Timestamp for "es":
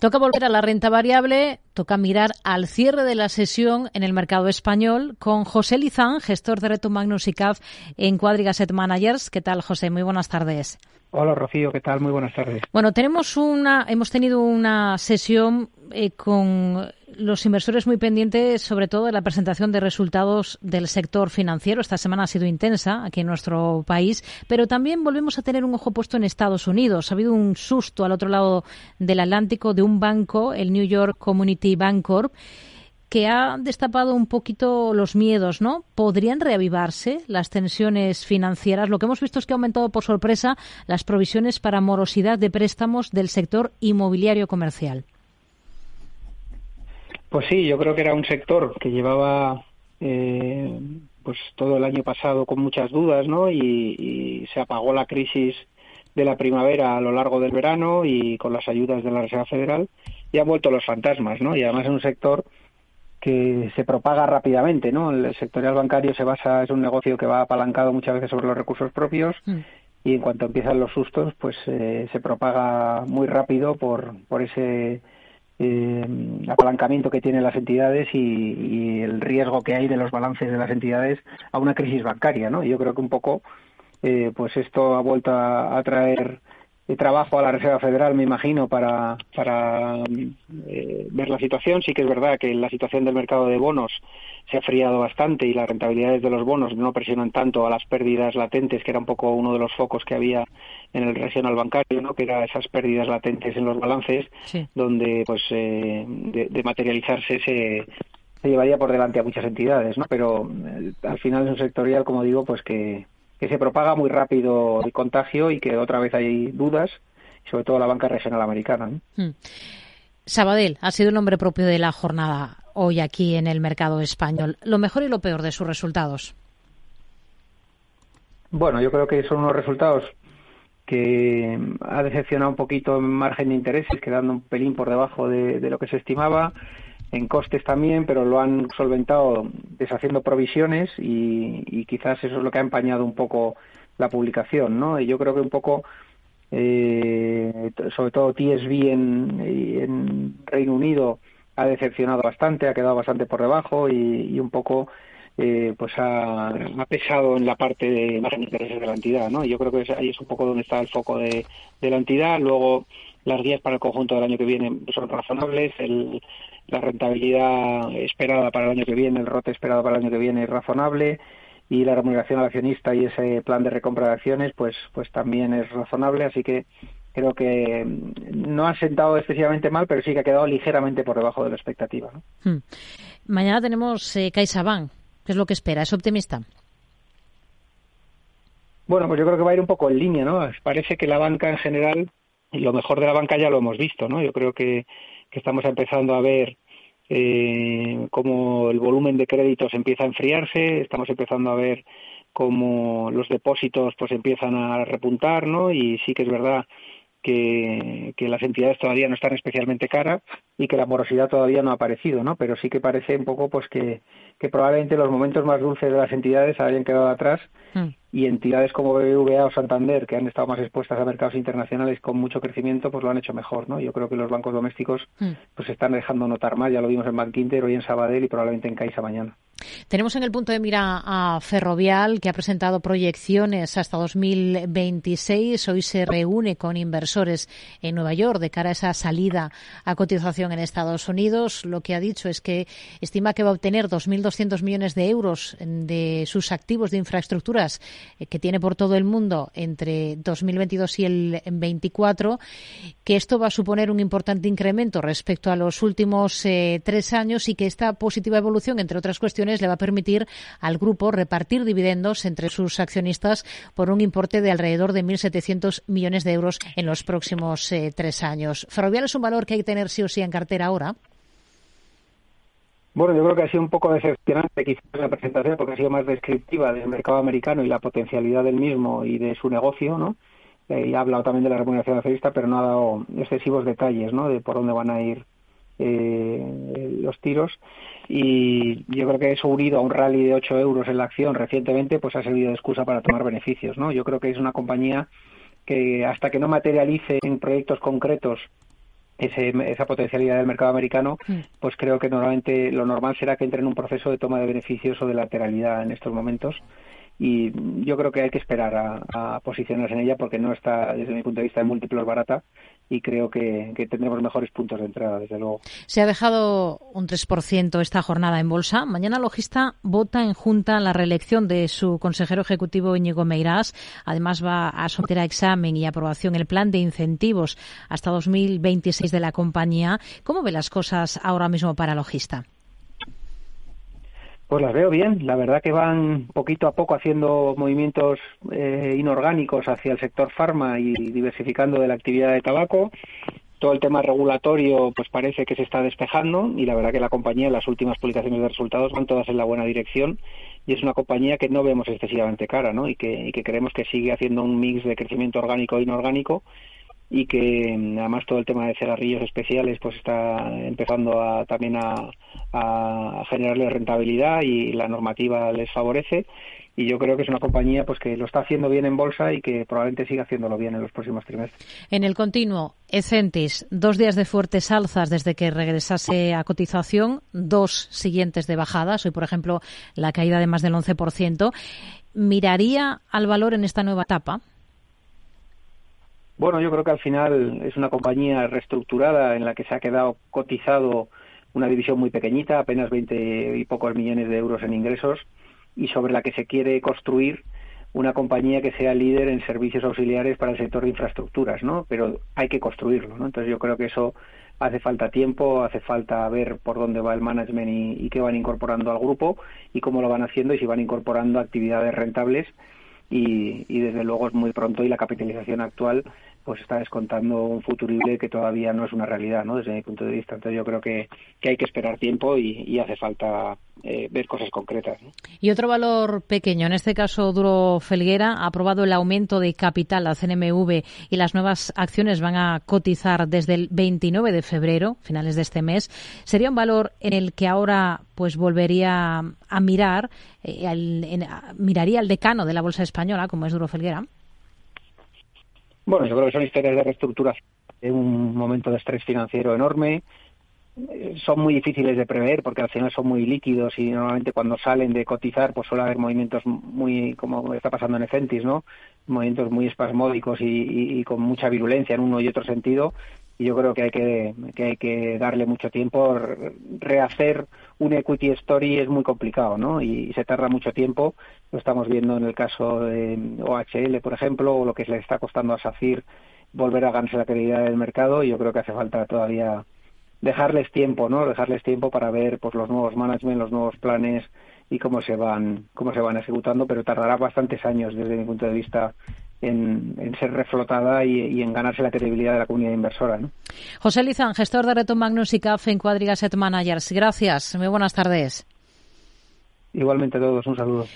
39.40-39.46, 61.84-61.90, 66.64-66.70, 92.02-92.08, 111.44-111.52, 142.38-142.42, 160.10-160.20, 170.44-170.50, 175.54-175.70, 185.32-185.36, 185.82-185.92, 206.22-206.28, 242.28-242.40, 269.04-269.14, 294.28-294.36, 350.72-350.82, 367.24-367.28, 387.66-387.76, 414.28-414.34, 418.84-418.92, 443.46-443.52, 468.76-468.88